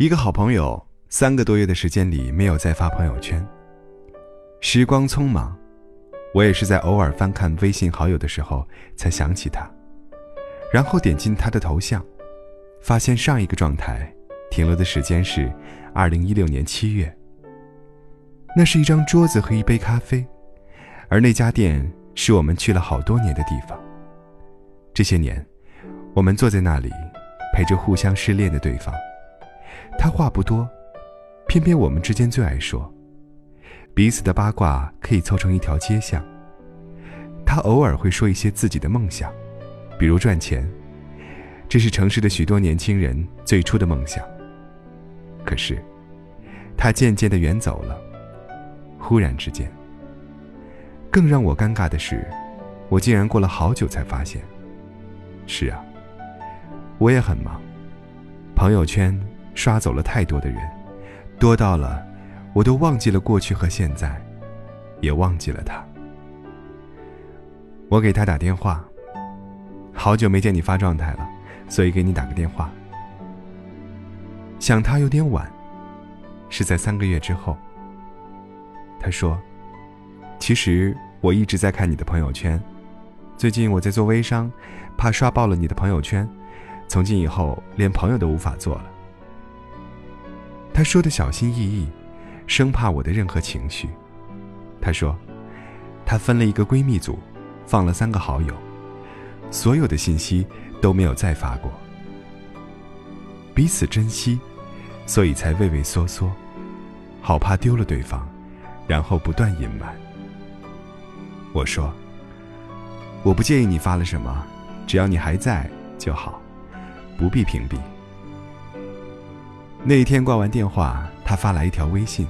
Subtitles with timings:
[0.00, 3.46] 一个好朋友，三个多月的时间里没有再发朋友圈。
[4.62, 5.54] 时光匆忙，
[6.32, 9.70] 我也是在偶尔翻看微信好友的时候才想起他，
[10.72, 12.02] 然后点进他的头像，
[12.80, 14.10] 发现上一个状态
[14.50, 15.52] 停留的时间是
[15.92, 17.14] 二零一六年七月。
[18.56, 20.26] 那是一张桌子和一杯咖啡，
[21.10, 23.78] 而那家店是我们去了好多年的地方。
[24.94, 25.46] 这些年，
[26.14, 26.90] 我们坐在那里，
[27.54, 28.94] 陪着互相失恋的对方。
[30.02, 30.66] 他话不多，
[31.46, 32.90] 偏偏我们之间最爱说，
[33.92, 36.24] 彼此的八卦可以凑成一条街巷。
[37.44, 39.30] 他偶尔会说一些自己的梦想，
[39.98, 40.66] 比如赚钱，
[41.68, 44.24] 这是城市的许多年轻人最初的梦想。
[45.44, 45.78] 可是，
[46.78, 48.00] 他渐渐的远走了。
[48.98, 49.70] 忽然之间，
[51.10, 52.26] 更让我尴尬的是，
[52.88, 54.40] 我竟然过了好久才发现。
[55.46, 55.84] 是啊，
[56.96, 57.60] 我也很忙，
[58.56, 59.14] 朋友圈。
[59.60, 60.58] 刷走了太多的人，
[61.38, 62.02] 多到了，
[62.54, 64.18] 我都忘记了过去和现在，
[65.02, 65.84] 也忘记了他。
[67.90, 68.82] 我给他打电话，
[69.92, 71.28] 好久没见你发状态了，
[71.68, 72.70] 所以给你打个电话。
[74.58, 75.46] 想他有点晚，
[76.48, 77.54] 是在三个月之后。
[78.98, 79.38] 他说
[80.40, 82.58] ：“其实我一直在看你的朋友圈，
[83.36, 84.50] 最近我在做微商，
[84.96, 86.26] 怕刷爆了你的朋友圈，
[86.88, 88.84] 从今以后连朋友都无法做了。”
[90.72, 91.88] 他说的小心翼翼，
[92.46, 93.88] 生怕我的任何情绪。
[94.80, 95.16] 他说，
[96.06, 97.18] 他分了一个闺蜜组，
[97.66, 98.54] 放了三个好友，
[99.50, 100.46] 所有的信息
[100.80, 101.70] 都没有再发过。
[103.54, 104.40] 彼此珍惜，
[105.06, 106.32] 所以才畏畏缩缩，
[107.20, 108.26] 好怕丢了对方，
[108.86, 109.94] 然后不断隐瞒。
[111.52, 111.92] 我说，
[113.22, 114.46] 我不介意你发了什么，
[114.86, 116.40] 只要你还在就好，
[117.18, 117.76] 不必屏蔽。
[119.82, 122.26] 那一天挂完电话，他发来一条微信。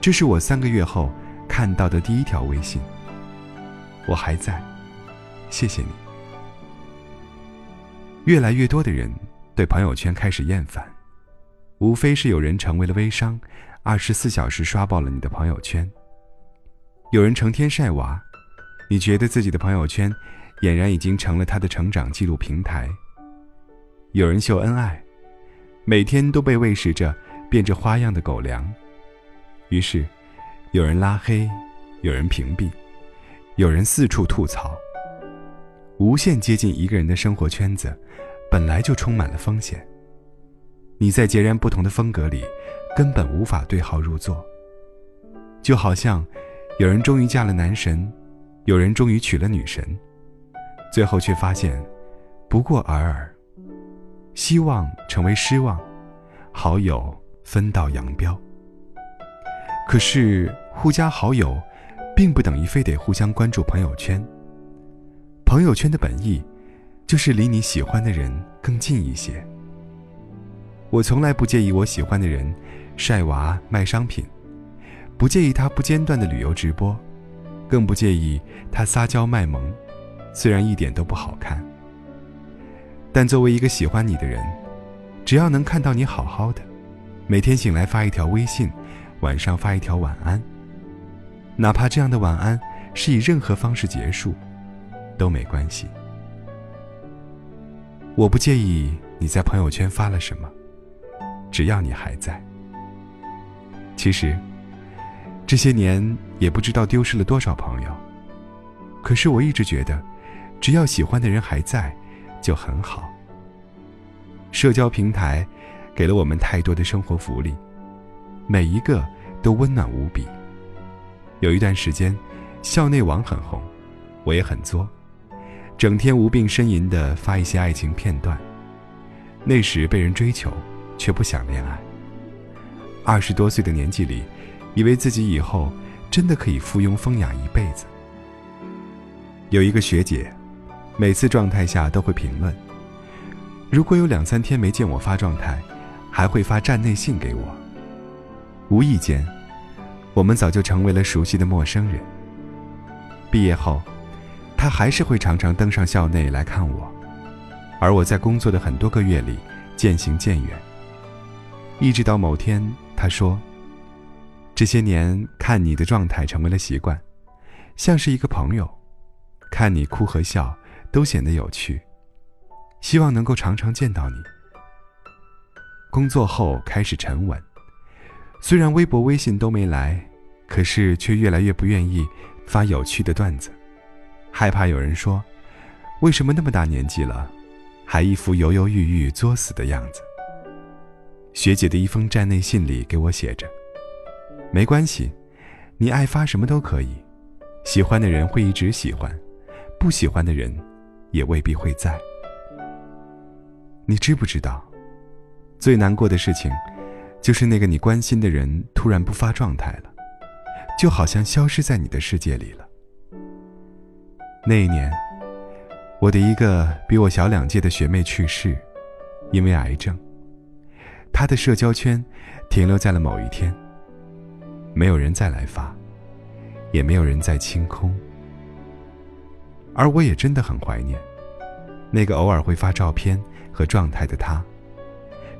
[0.00, 1.12] 这是我三个月后
[1.46, 2.80] 看到的第一条微信。
[4.06, 4.60] 我还在，
[5.50, 5.88] 谢谢你。
[8.24, 9.10] 越来越多的人
[9.54, 10.82] 对朋友圈开始厌烦，
[11.78, 13.38] 无非是有人成为了微商，
[13.82, 15.86] 二十四小时刷爆了你的朋友圈；
[17.12, 18.18] 有人成天晒娃，
[18.88, 20.10] 你觉得自己的朋友圈
[20.62, 22.88] 俨然已经成了他的成长记录平台；
[24.12, 25.04] 有人秀恩爱。
[25.90, 27.12] 每天都被喂食着
[27.50, 28.64] 变着花样的狗粮，
[29.70, 30.06] 于是，
[30.70, 31.50] 有人拉黑，
[32.02, 32.70] 有人屏蔽，
[33.56, 34.70] 有人四处吐槽。
[35.98, 37.92] 无限接近一个人的生活圈子，
[38.48, 39.84] 本来就充满了风险。
[40.96, 42.44] 你在截然不同的风格里，
[42.96, 44.46] 根本无法对号入座。
[45.60, 46.24] 就好像，
[46.78, 48.08] 有人终于嫁了男神，
[48.64, 49.84] 有人终于娶了女神，
[50.92, 51.84] 最后却发现，
[52.48, 53.34] 不过尔尔。
[54.34, 55.78] 希望成为失望，
[56.52, 57.14] 好友
[57.44, 58.38] 分道扬镳。
[59.88, 61.60] 可是互加好友，
[62.14, 64.24] 并不等于非得互相关注朋友圈。
[65.44, 66.42] 朋友圈的本意，
[67.06, 68.32] 就是离你喜欢的人
[68.62, 69.44] 更近一些。
[70.90, 72.54] 我从来不介意我喜欢的人
[72.96, 74.24] 晒娃卖商品，
[75.18, 76.96] 不介意他不间断的旅游直播，
[77.68, 78.40] 更不介意
[78.70, 79.72] 他撒娇卖萌，
[80.32, 81.64] 虽然一点都不好看。
[83.12, 84.40] 但作为一个喜欢你的人，
[85.24, 86.62] 只要能看到你好好的，
[87.26, 88.70] 每天醒来发一条微信，
[89.20, 90.40] 晚上发一条晚安，
[91.56, 92.58] 哪怕这样的晚安
[92.94, 94.34] 是以任何方式结束，
[95.18, 95.88] 都没关系。
[98.14, 100.48] 我不介意你在朋友圈发了什么，
[101.50, 102.40] 只要你还在。
[103.96, 104.38] 其实，
[105.46, 107.96] 这些年也不知道丢失了多少朋友，
[109.02, 110.00] 可是我一直觉得，
[110.60, 111.94] 只要喜欢的人还在。
[112.40, 113.08] 就很好。
[114.52, 115.46] 社交平台
[115.94, 117.54] 给了我们太多的生活福利，
[118.46, 119.04] 每一个
[119.42, 120.26] 都温暖无比。
[121.38, 122.16] 有一段时间，
[122.62, 123.62] 校内网很红，
[124.24, 124.88] 我也很作，
[125.78, 128.36] 整天无病呻吟的发一些爱情片段。
[129.44, 130.52] 那时被人追求，
[130.98, 131.78] 却不想恋爱。
[133.04, 134.22] 二十多岁的年纪里，
[134.74, 135.72] 以为自己以后
[136.10, 137.86] 真的可以附庸风雅一辈子。
[139.50, 140.32] 有一个学姐。
[141.00, 142.54] 每次状态下都会评论。
[143.70, 145.58] 如果有两三天没见我发状态，
[146.10, 147.56] 还会发站内信给我。
[148.68, 149.26] 无意间，
[150.12, 152.02] 我们早就成为了熟悉的陌生人。
[153.30, 153.80] 毕业后，
[154.58, 156.92] 他还是会常常登上校内来看我，
[157.80, 159.38] 而我在工作的很多个月里
[159.78, 160.50] 渐行渐远。
[161.78, 162.62] 一直到某天，
[162.94, 163.40] 他说
[164.54, 167.00] ：“这些年看你的状态成为了习惯，
[167.74, 168.70] 像是一个朋友，
[169.50, 170.54] 看你哭和笑
[170.92, 171.80] 都显得有趣，
[172.80, 174.16] 希望能够常常见到你。”
[175.90, 177.42] 工作后开始沉稳，
[178.40, 180.00] 虽然微博、微信都没来，
[180.46, 182.06] 可是却越来越不愿意
[182.46, 183.50] 发有趣的段子，
[184.30, 185.22] 害怕有人说
[186.02, 187.30] ：“为什么那么大年纪了，
[187.84, 190.00] 还一副犹犹豫豫、作死的样子？”
[191.34, 193.48] 学姐的一封站内信里给我写着
[194.52, 195.12] ：“没关系，
[195.76, 196.94] 你爱发什么都可以，
[197.64, 199.12] 喜欢的人会一直喜欢，
[199.78, 200.56] 不喜欢的人
[201.10, 201.98] 也未必会在。
[203.86, 204.64] 你知不知道？”
[205.58, 206.50] 最难过的事情，
[207.20, 209.92] 就是那个你关心的人突然不发状态了，
[210.78, 212.66] 就好像消失在你的世界里了。
[214.46, 214.90] 那一年，
[216.00, 218.56] 我的一个比我小两届的学妹去世，
[219.32, 219.94] 因为癌症。
[221.12, 222.02] 她的社交圈
[222.48, 223.54] 停留在了某一天，
[224.72, 225.76] 没有人再来发，
[226.72, 227.94] 也没有人再清空。
[229.80, 231.00] 而我也真的很怀念，
[231.90, 233.18] 那个偶尔会发照片
[233.50, 234.44] 和状态的他。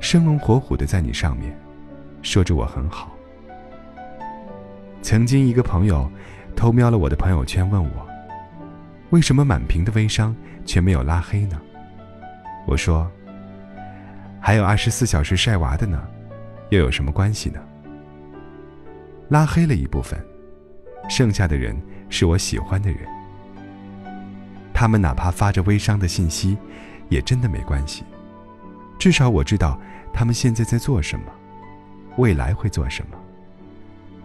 [0.01, 1.55] 生龙活虎的在你上面，
[2.23, 3.15] 说着我很好。
[5.03, 6.11] 曾经一个朋友
[6.57, 8.09] 偷瞄了我的朋友圈，问我，
[9.11, 10.35] 为什么满屏的微商
[10.65, 11.61] 却没有拉黑呢？
[12.67, 13.07] 我说，
[14.41, 16.03] 还有二十四小时晒娃的呢，
[16.71, 17.61] 又有什么关系呢？
[19.29, 20.19] 拉黑了一部分，
[21.11, 21.79] 剩下的人
[22.09, 23.01] 是我喜欢的人，
[24.81, 26.57] 他们哪怕发着微商的信息，
[27.11, 28.03] 也真的没关系。
[28.99, 29.79] 至少我知道
[30.11, 31.27] 他们现在在做什么，
[32.17, 33.19] 未来会做什么。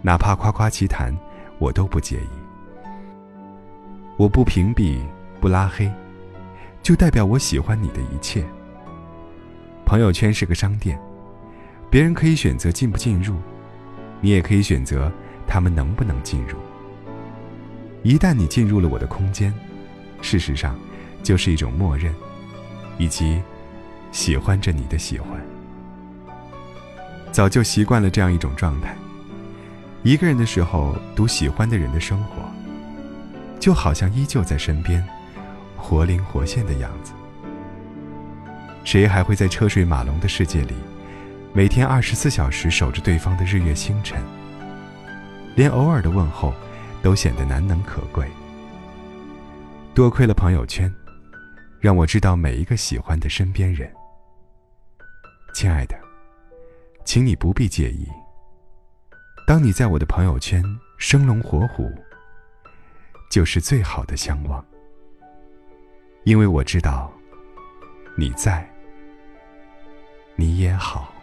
[0.01, 1.13] 哪怕夸夸其谈，
[1.59, 2.29] 我都不介意。
[4.15, 5.01] 我不屏蔽，
[5.41, 5.91] 不拉黑，
[6.81, 8.41] 就代表我喜欢你的一切。
[9.85, 10.97] 朋友圈是个商店，
[11.89, 13.35] 别人可以选择进不进入，
[14.21, 15.11] 你也可以选择
[15.45, 16.57] 他们能不能进入。
[18.03, 19.53] 一旦你进入了我的空间，
[20.25, 20.75] 事实上
[21.21, 22.11] 就是一种默认，
[22.97, 23.39] 以及。
[24.11, 25.29] 喜欢着你的喜欢，
[27.33, 28.95] 早就习惯了这样一种状态。
[30.03, 32.35] 一个人的时候，读喜欢的人的生活，
[33.59, 35.05] 就好像依旧在身边，
[35.75, 37.11] 活灵活现的样子。
[38.85, 40.73] 谁还会在车水马龙的世界里，
[41.51, 44.17] 每天二十四小时守着对方的日月星辰？
[45.55, 46.53] 连偶尔的问候，
[47.01, 48.25] 都显得难能可贵。
[49.95, 50.93] 多亏了朋友圈，
[51.79, 53.89] 让我知道每一个喜欢的身边人。
[55.53, 55.97] 亲爱的，
[57.05, 58.05] 请你不必介意。
[59.47, 60.61] 当你在我的朋友圈
[60.97, 61.89] 生龙活虎，
[63.31, 64.63] 就是最好的相望。
[66.25, 67.09] 因为我知道，
[68.17, 68.69] 你在，
[70.35, 71.14] 你也好。